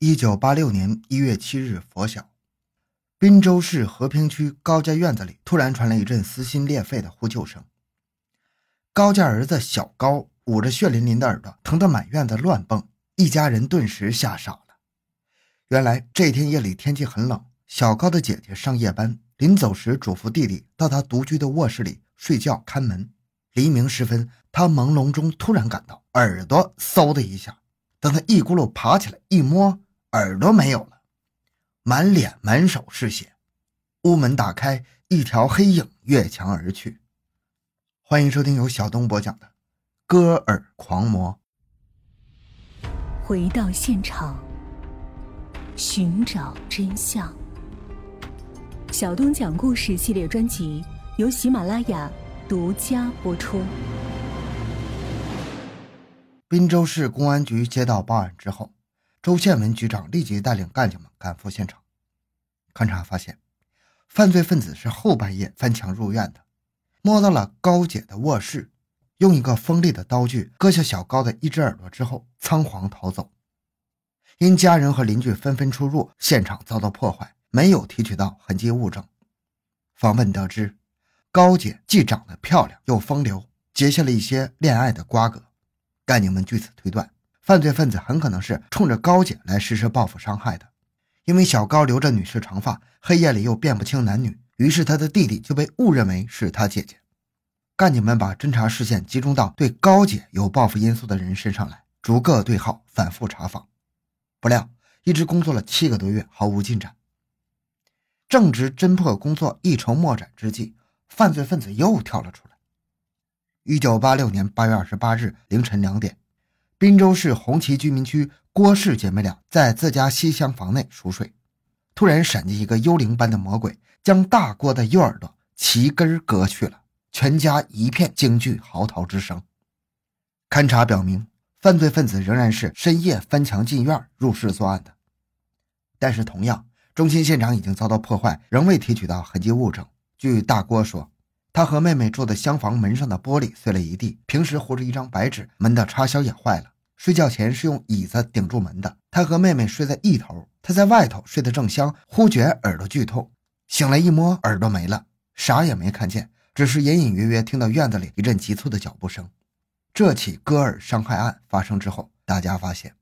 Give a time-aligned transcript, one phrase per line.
[0.00, 2.30] 一九八六年一月七日拂晓，
[3.18, 7.64] 滨州市和平区高家院子里突然传来一阵撕心裂肺的呼救声。
[8.92, 14.76] 高家儿子小高捂着血淋淋的耳朵，疼得满院子乱蹦，一家人顿时吓傻了。
[15.70, 23.10] 原来这天夜里天气很冷，小高的姐姐上夜班，临走时嘱咐弟弟到他独居的卧室里睡觉看门。
[23.52, 27.58] 黎明时分，他朦胧中突然感到耳朵嗖的一下，
[27.98, 29.80] 等他一咕噜爬起来一摸。
[30.12, 31.02] 耳朵没有了，
[31.82, 33.34] 满脸满手是血。
[34.04, 37.02] 屋门打开，一条黑影越墙而去。
[38.02, 39.46] 欢迎收听由小东播讲的
[40.06, 41.38] 《割耳狂魔》。
[43.22, 44.42] 回到现场，
[45.76, 47.30] 寻找真相。
[48.90, 50.82] 小东讲故事系列专辑
[51.18, 52.10] 由喜马拉雅
[52.48, 53.62] 独家播出。
[56.48, 58.72] 滨州市公安局接到报案之后。
[59.20, 61.82] 周宪文局长立即带领干警们赶赴现场，
[62.72, 63.38] 勘查发现，
[64.08, 66.44] 犯罪分子是后半夜翻墙入院的，
[67.02, 68.70] 摸到了高姐的卧室，
[69.16, 73.32] 用一个锋利的刀具割下小高的一只耳朵之后，仓皇逃走。
[74.38, 79.04] 因家人和邻居纷纷出入，现场遭到破坏，没有提取到痕迹物证。
[79.96, 80.76] 访问得知，
[81.32, 85.42] 高姐既长得漂亮又风流，结下了一些恋爱的瓜葛，
[86.06, 87.10] 干警们据此推断。
[87.48, 90.68] 犯罪分子很可能是冲着高姐来实施报复伤害的，
[91.24, 97.00] 因为小高留着女士长发，黑夜里又辨不清男女，于是他的弟弟就被误认为是他姐姐。
[97.74, 103.66] 干警们把侦查视线集中到对高姐有报复因素的人身上来，逐个对号，反复查访。
[104.42, 104.68] 不料，
[105.04, 106.96] 一直工作了七个多月，毫无进展。
[108.28, 110.74] 正值侦破工作一筹莫展之际，
[111.08, 112.58] 犯罪分子又跳了出来。
[113.62, 116.18] 一九八六年八月二十八日凌晨两点。
[116.78, 121.32] 滨州市红旗居民区郭氏姐妹俩在自家西厢房内熟睡，
[121.92, 129.42] 突然闪进一个幽灵般的魔鬼，将大郭的右耳朵齐根割去了，全家一片惊惧嚎啕之声。
[130.48, 131.26] 勘查表明，
[131.58, 134.92] 犯罪分子仍然是深夜翻墙进院入室作案的，
[135.98, 136.64] 但是同样，
[136.94, 139.84] 中心现场已经遭到破坏，仍未提取到痕迹物证。
[140.16, 141.10] 据大郭说。
[141.58, 146.66] 他和妹妹住的厢房门上的玻璃碎了一地，平时糊着一张白纸，门的插销也坏了。
[146.96, 148.96] 睡觉前是用椅子顶住门的。
[149.10, 153.32] 他和妹妹睡在一头，他在外头睡得正香，忽觉耳朵剧痛，
[153.66, 159.28] 醒来一摸耳朵没了，啥也没看见，只是隐隐约约听到院子里一阵急促的脚步声。
[159.92, 162.94] 这起割耳伤害案发生之后，大家发现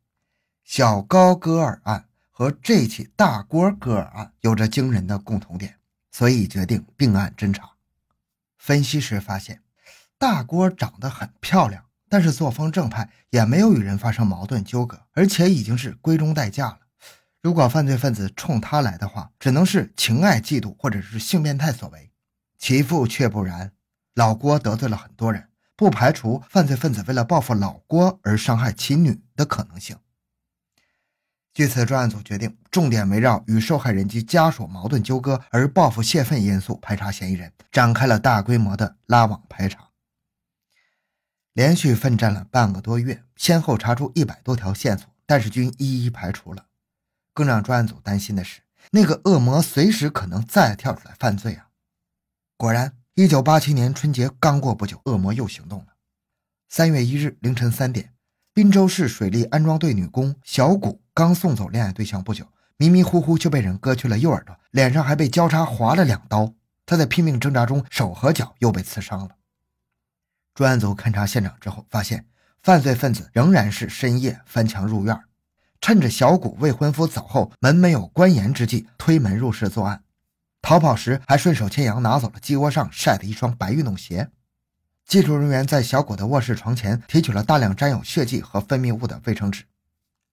[0.64, 5.74] 小高割耳案和这起大锅割耳案有着惊人的共同点，
[6.10, 7.75] 所以决定并案侦查。
[8.66, 9.62] 分析时发现，
[10.18, 16.80] 大郭长得很漂亮，但是作风正派，也没有与人发生矛盾纠葛，而且已经是闺中待嫁了。
[17.40, 22.10] 如果犯罪分子冲他来的话，只能是情爱嫉妒或者是性变态所为。
[22.58, 23.70] 其父却不然，
[24.16, 29.96] 老郭得罪了很多人，不排除犯罪分子为了报复老郭而伤害其女的可能性。
[31.56, 39.88] 据此，专案组决定重点围绕与受害人及家属矛盾纠葛而报复泄愤因素排查嫌疑人，展开了大规模的拉网排查。
[41.54, 46.66] 连续奋战了半个多月，先后查出一百多条线索，但是均一一排除了。
[47.32, 51.68] 更让专案组担心的是，那个恶魔随时可能再跳出来犯罪啊！
[52.58, 55.94] 果然，一九八七年春节刚过不久，恶魔又行动了。
[56.68, 58.12] 三月一日凌晨三点。
[58.56, 62.46] 滨州市水利安装队女工小谷刚送走恋爱对象不久，
[62.78, 66.54] 迷迷糊糊就被人割去了右耳朵，脸上还被交叉划了两刀。
[66.86, 69.32] 她在拼命挣扎中，手和脚又被刺伤了。
[70.54, 72.24] 专案组勘察现场之后，发现
[72.62, 75.20] 犯罪分子仍然是深夜翻墙入院，
[75.82, 80.02] 趁着小谷未婚夫走后，门没有关严之际，推门入室作案。
[80.62, 84.30] 逃跑时还顺手牵羊拿走了鸡窝上晒的一双白运动鞋。
[85.06, 89.62] 技术人员在小谷的卧室床前提取了大量沾有血迹和分泌物的卫生纸。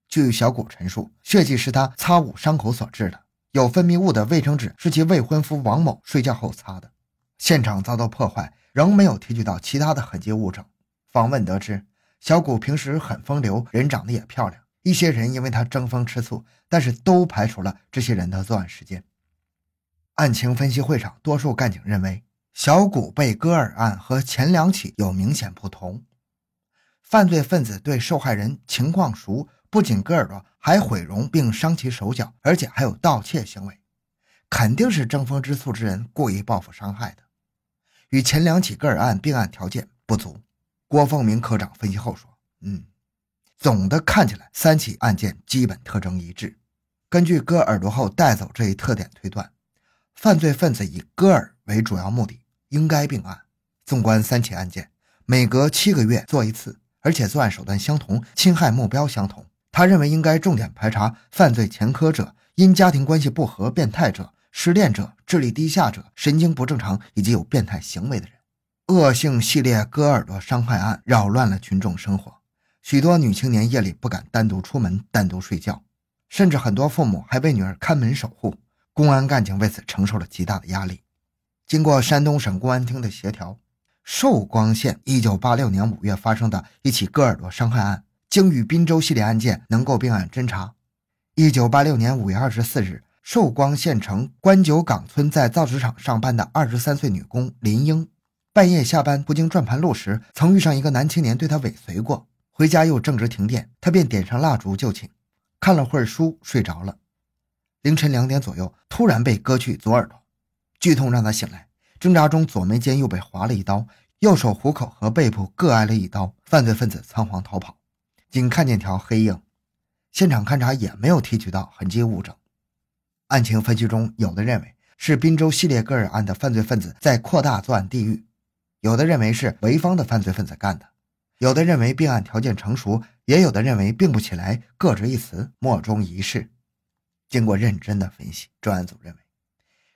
[0.09, 3.21] 据小谷陈述，血迹是他擦捂伤口所致的，
[3.51, 6.92] 有分泌物的卫生纸是其未婚夫王某睡觉后擦的。
[7.38, 10.65] 现场遭到破坏，仍没有提取到其他的痕迹物证。
[11.12, 11.86] 访问得知，
[12.19, 14.59] 小谷平时很风流，人长得也漂亮。
[14.81, 19.03] 一些人因为他争风吃醋，但是都排除了这些人的作案时间。
[20.15, 22.24] 案情分析会上，多数干警认为。
[22.53, 26.05] 小谷被割耳案和前两起有明显不同，
[27.01, 33.79] 犯罪分子对受害人情况熟，不仅割耳朵，还毁容并伤其手脚，而且还有盗窃行为，
[34.50, 37.23] 肯定是争风吃醋之人故意报复伤害的，
[38.09, 40.39] 与前两起割耳案并案条件不足。
[40.88, 42.85] 郭凤鸣科长分析后说：“嗯，
[43.57, 46.59] 总的看起来，三起案件基本特征一致。
[47.09, 49.51] 根据割耳朵后带走这一特点推断，
[50.13, 52.43] 犯罪分子以割耳为主要目的，
[52.74, 53.44] 应该并案。
[53.86, 54.90] 纵观三起案件，
[55.25, 59.46] 每隔七个月做一次，而且作案手段相同，侵害目标相同。
[59.72, 68.36] 他认为应该重点排查犯罪前科者、因家庭关系不和变态者、失恋者、智力低下者、神经不正常以及有变态行为的人。
[68.88, 72.34] 恶性系列割耳朵伤害案扰乱了群众生活，
[72.81, 75.84] 许多女青年夜里不敢单独出门、单独睡觉，
[76.30, 78.56] 甚至很多父母还为女儿看门守护。
[78.94, 81.02] 公安干警为此承受了极大的压力。
[81.74, 83.58] 经过山东省公安厅的协调，
[84.04, 90.75] 寿光县1986年5月发生的一起割耳朵伤害案，经与滨州系列案件能够并案侦查。
[91.36, 98.08] 1986年5月24日，寿光县城关九岗村在造纸厂上班的23岁女工林英。
[98.54, 102.28] 半夜下班不经转盘路时，曾遇上一个男青年对她尾随过。
[102.52, 105.10] 回家又正值停电，她便点上蜡烛就寝，
[105.60, 106.98] 看了会儿书睡着了。
[107.81, 110.23] 凌晨两点左右，突然被割去左耳朵，
[110.83, 113.88] 剧痛让他醒来，挣扎中左眉间又被划了一刀，
[114.19, 116.35] 右手虎口和背部各挨了一刀。
[116.44, 117.77] 犯罪分子仓皇逃跑，
[118.30, 119.41] 仅看见条黑影。
[120.12, 122.35] 现场勘查也没有提取到痕迹物证。
[123.27, 128.25] 案情分析中，有的认为是滨州系列个人案的犯罪分子在扩大作案地域。
[128.81, 130.86] 有的认为是潍坊的犯罪分子干的，
[131.38, 136.51] 有的认为并案条件成熟，也有的认为并不起来，各执一词，莫衷一是。
[137.29, 139.19] 经过认真的分析，专案组认为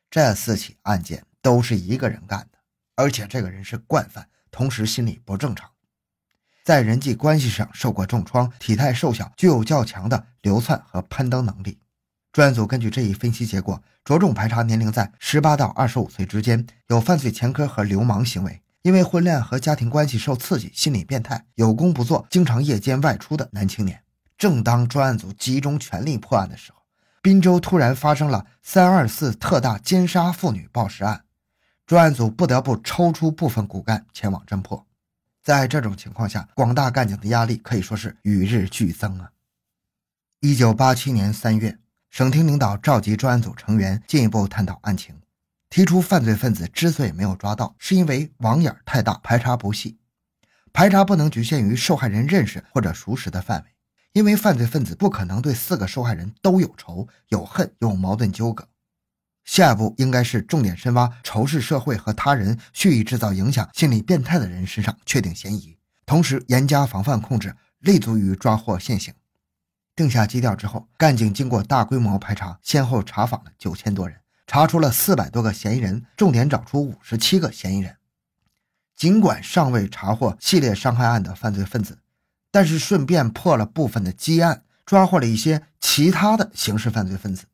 [0.10, 2.58] 这四起案件都是一个人干的，
[2.96, 5.70] 而且这个人是惯犯，同时心理不正常，
[6.64, 11.80] 在人际关系上受过重创，体态瘦小，具有较强的流窜和攀登能力。
[12.32, 18.62] 专案组根据这一分析结果，着重排查年龄在十八到二十五岁之间，有犯罪前科和流氓行为。
[18.84, 24.02] 因为婚恋和家庭关系受刺激，心理变态，有功不做，经常夜间外出的男青年。
[24.38, 26.77] 正当专案组集中全力破案的时候，
[27.28, 31.26] 滨州突然发生了三二四特大奸杀妇女暴尸案，
[31.86, 34.88] 专案组不得不抽出部分骨干前往侦破。
[35.44, 39.30] 在这种情况下，广大干警的压力可以说是与日俱增啊！
[40.40, 41.78] 一九八七年三月，
[42.10, 45.14] 省厅领导召集专案组成员进一步探讨案情。
[45.70, 49.98] 提出犯罪分子之所以没有抓到，是因为网眼太大，排查不细。
[50.72, 53.70] 排查不能局限于受害人认识或者熟识的范围，
[54.18, 58.68] 因为犯罪分子不可能对四个受害人都有仇、有恨、有矛盾纠葛。
[59.46, 65.78] 下一步应该是重点深挖仇视社会和他人、蓄意制造影响、心理变态的人身上确定嫌疑，
[66.08, 69.14] 同时严加防范控制，立足于抓获现行。
[69.96, 74.22] 定下基调之后，干警经过大规模排查，先后查访了九千多人。
[74.48, 77.98] 查出了四百多个嫌疑人，重点找出五十七个嫌疑人。
[78.96, 82.00] 尽管尚未查获系列伤害案的犯罪分子，
[82.58, 87.46] 但是顺便破了部分的积案，抓获了一些其他的刑事犯罪分子。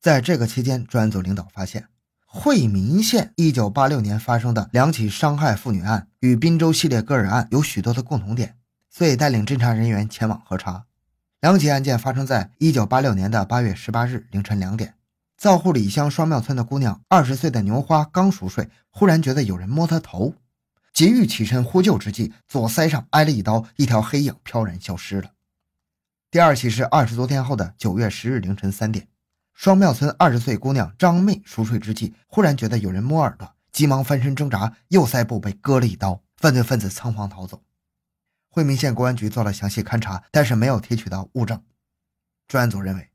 [0.00, 1.86] 在这个期间，专案组领导发现，
[2.26, 8.56] 惠民县1986年发生的两起伤害妇女案与滨州系列割耳案有许多的共同点，
[8.90, 10.86] 所以带领侦查人员前往核查。
[11.40, 14.94] 两起案件发生在1986年的8月18日凌晨两点。
[15.38, 20.34] 造户里乡双庙村的姑娘，二十岁的牛花刚熟睡，忽然觉得有人摸她头，
[20.92, 25.32] 急欲起身呼救之际，左腮上挨了一刀，一条黑影飘然消失了。
[26.30, 29.08] 第二起是二十多天后的九月十日凌晨三点，
[29.52, 37.62] 双庙村二十岁姑娘张妹熟睡之际，忽然觉得有人摸耳朵，急忙翻身挣扎，右腮部被割了一刀，犯罪分子仓皇逃走。
[38.48, 41.62] 惠民县公安局做了详细勘查，但是没有提取到物证。
[42.46, 43.08] 专案组认为。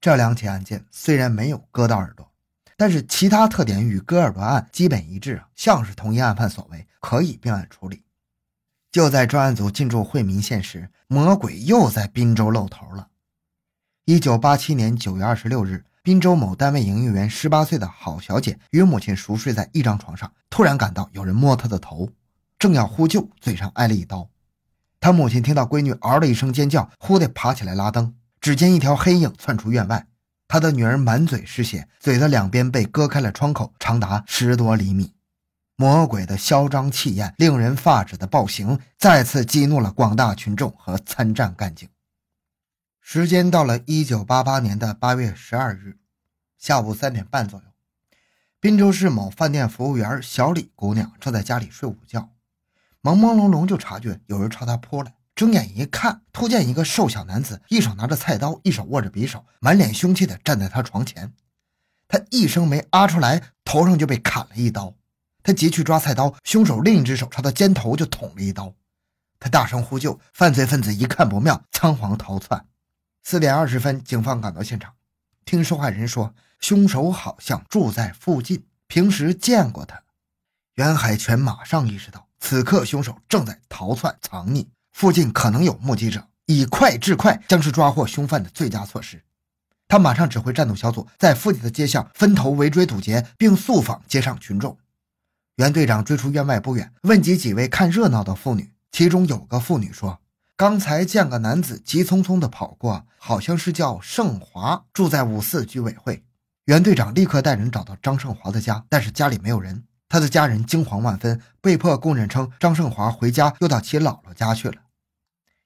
[0.00, 2.30] 这两起案件虽然没有割到耳朵，
[2.76, 8.02] 但是其他特点与割耳朵案基本一致，像是同一案犯所为，可以并案处理。
[8.90, 13.08] 就在专案组进驻惠民县时，魔鬼又在滨州露头了。
[14.04, 22.10] 一九八七年九月二十六日，滨州某单位营业员十八岁的郝小姐与母亲熟睡在一张床上，突然感到有人摸她的头，
[22.58, 24.28] 正要呼救，嘴上挨了一刀。
[25.00, 28.14] 她母亲听到闺女嗷的一声尖叫，忽地爬起来拉灯。
[28.40, 30.06] 只见一条黑影窜出院外，
[30.54, 35.12] 他的女儿满嘴是血，嘴的两边被割开了窗口，长达十多厘米。
[35.74, 41.88] 魔鬼的嚣张气焰，令人发指的暴行，再次激怒了广大群众和参战干警。
[43.00, 45.98] 时间到了一九八八年的八月十二日
[46.56, 47.64] 下午三点半左右，
[48.60, 52.30] 滨州市某饭店服务员小李姑娘正在家里睡午觉，
[53.02, 55.14] 朦朦胧胧就察觉有人朝她扑来。
[55.34, 61.32] 睁眼一看，突见一个瘦小男子，一手拿着菜刀，一手握着匕首，满脸凶气的站在他床前。
[62.06, 64.94] 他一声没啊出来，头上就被砍了一刀。
[65.42, 68.74] 他急去抓菜刀，凶手另一只手朝他肩头就捅了一刀。
[69.40, 72.66] 他大声呼救，犯罪分子一看不妙，仓皇逃窜。
[73.24, 74.94] 四点二十分，警方赶到现场，
[75.44, 80.00] 听受害人说，凶手好像住在附近，平时见过他。
[80.76, 89.20] 袁海泉马上意识到，此刻凶手正在逃窜藏匿，附近可能有目击者，以快制快将是抓获凶犯的最佳措施。
[89.88, 94.78] 他马上指挥战斗小组在附近的街巷分头围追堵截，并速访街上群众。
[95.56, 100.20] 袁队长追出院外不远，问及几位看热闹的妇女，其中有个妇女说
[100.56, 106.22] ：“刚才见个男子急匆匆地跑过，好像是叫盛华，住在五四居委会。”
[106.66, 109.82] 袁队长立刻带人找到张胜华的家，但是家里没有人。
[110.08, 114.76] 他的家人惊慌万分，被迫供认称张胜华回家又到其姥姥家去了。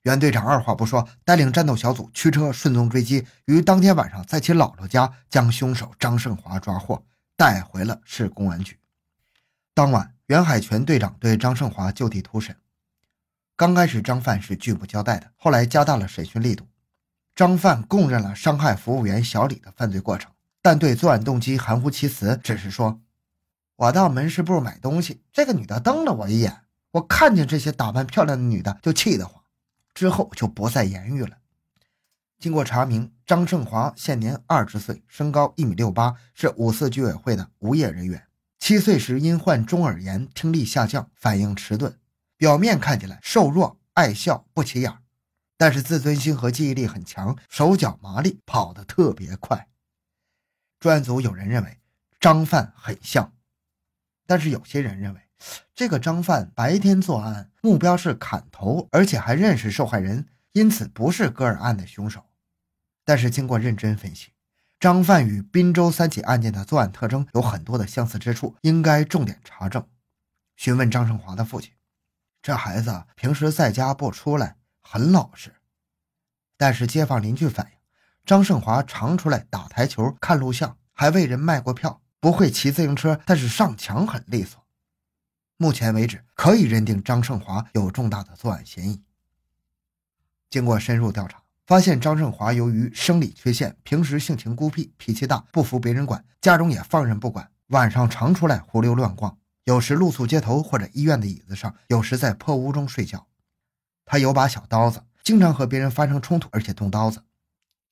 [0.02, 7.04] 袁队长二话不说，带领战斗小组驱车顺踪追击，于当天晚上在其姥姥家将凶手张胜华抓获，
[7.36, 8.78] 带回了市公安局。
[9.74, 12.56] 当晚，袁海泉队长对张胜华就地突审。
[13.56, 16.66] 刚开始，张范是拒不交代的，后来加大了审讯力度。
[17.34, 23.00] 张范供认了伤害服务员小李的犯罪过程，但对作案动机含糊其辞，只是说
[23.76, 26.62] ：“我到门市部买东西，这个女的瞪了我一眼，
[26.92, 29.37] 我看见这些打扮漂亮的女的就气得慌，
[29.98, 31.38] 之后就不再言语了。”
[32.38, 38.28] 经过查明，张胜华现年二十岁，身高一米六八，是五四居委会的无业人员。
[38.60, 41.98] 七岁时因患中耳炎，听力下降，反应迟钝，
[42.36, 44.98] 表面看起来瘦弱、爱笑、不起眼，
[45.56, 49.66] 但是自尊心和记忆力很强，手脚麻利，跑得特别快。
[50.78, 51.80] 专案组有人认为
[52.20, 53.32] 张范很像，
[54.28, 55.20] 但是有些人认为
[55.74, 62.24] 这个张范白天作案，目标是砍头，而且还认识受害人，因此不是戈尔案的凶手。
[63.04, 64.32] 但是经过认真分析。
[64.80, 69.84] 张范与滨州三起案件的作案特征有很多的相似之处，应该重点查证。
[70.56, 71.72] 询问张胜华的父亲，
[72.40, 75.52] 这孩子平时在家不出来，很老实。
[76.56, 77.72] 但是街坊邻居反映，
[78.24, 82.00] 张胜华常出来打台球、看录像，还为人卖过票。
[82.20, 84.64] 不会骑自行车，但是上墙很利索。
[85.58, 89.02] 目前为止，可以认定张胜华有重大的作案嫌疑。
[90.48, 91.42] 经过深入调查。
[91.66, 103.26] 发现张胜华由于生理缺陷，平时性情孤僻，脾气大，不服别人管，家中也放任不管，晚上常出来胡溜乱逛，有时露宿街头或者医院的椅子上，有时在破屋中睡觉。
[104.06, 107.22] 他有把小刀子，经常和别人发生冲突，而且动刀子。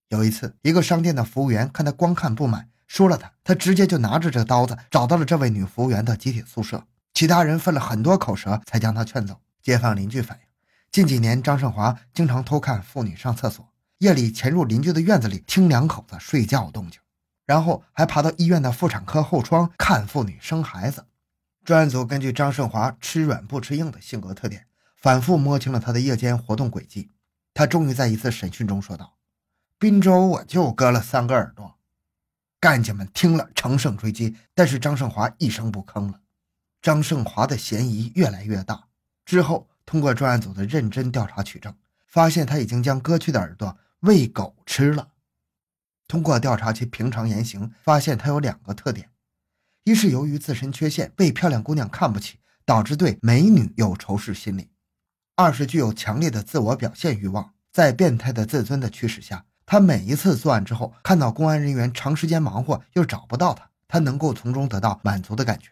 [0.09, 9.41] 有一次，一个商店的服务员看他光看不买，说了他，他直接就拿着这刀子找到了这位女服务员的集体宿舍，其他人分了很多口舌才将他劝走。
[9.63, 10.45] 街坊邻居反映。
[10.93, 13.67] 近几年，张胜华经常偷看妇女上厕所，
[14.01, 17.01] 夜里潜入邻居的院子里听两口子睡觉动静，
[17.47, 21.07] 然后还爬到医院的妇产科后窗看妇女生孩子。
[21.65, 27.11] 专案组根据张胜华吃软不吃硬的性格特点，反复摸清了他的夜间活动轨迹。
[27.55, 29.17] 他终于在一次审讯中说道
[29.81, 31.79] ：“滨州我就割了三个耳朵。”
[32.61, 36.21] 干警们听了乘胜追击，但是张胜华一声不吭了。
[36.81, 38.89] 张胜华的嫌疑越来越大。
[39.25, 39.69] 之后。
[39.89, 41.73] 通过专案组的认真调查取证，
[42.09, 45.11] 发现他已经将割去的耳朵喂狗吃了。
[46.09, 49.11] 通过调查其平常言行，发现他有两个特点：
[49.85, 54.71] 一是由于自身缺陷被漂亮姑娘看不起，导致对美女有仇视心理；
[55.37, 65.71] 二是具有强烈的自我表现欲望，在变态的自尊的驱使下，他每一次作案之后，看到公安人员长时间忙活又找不到他，他能够从中得到满足的感觉。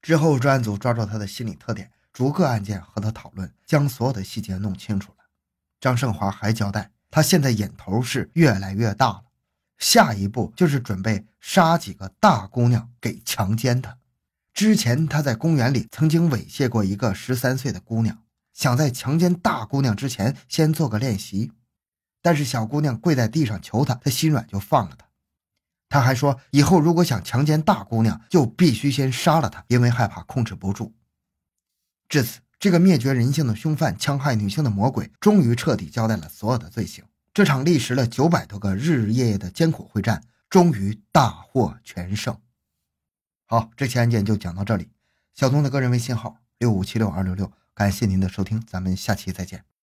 [0.00, 1.90] 之后，专案组抓住他的心理特点。
[2.10, 5.24] 逐个案件和他讨论，将所有的细节弄清楚了。
[5.80, 9.24] 张胜华还交代，他现在瘾头是越来越大了，
[9.78, 13.96] 下一步就是准备杀几个大姑娘给强奸她。
[14.52, 21.52] 之前他在公园里曾经猥亵过一个十三岁的姑娘，想在强奸大姑娘之前先做个练习，
[22.20, 25.06] 但是小姑娘跪在地上求他，他心软就放了她。
[25.88, 30.94] 他还说，以后如果想强奸大姑娘，就必须先杀了她，因为害怕控制不住。
[32.08, 37.04] 至此，这个灭绝人性的凶犯、戕害女性的魔鬼，终于彻底交代了所有的罪行。
[37.32, 42.36] 这场历时了九百多个日日夜夜的艰苦会战，终于大获全胜。
[43.46, 44.90] 好，这期案件就讲到这里。
[45.34, 49.77] 小东的个人微信号六五七六二六六，感谢您的收听，咱们下期再见。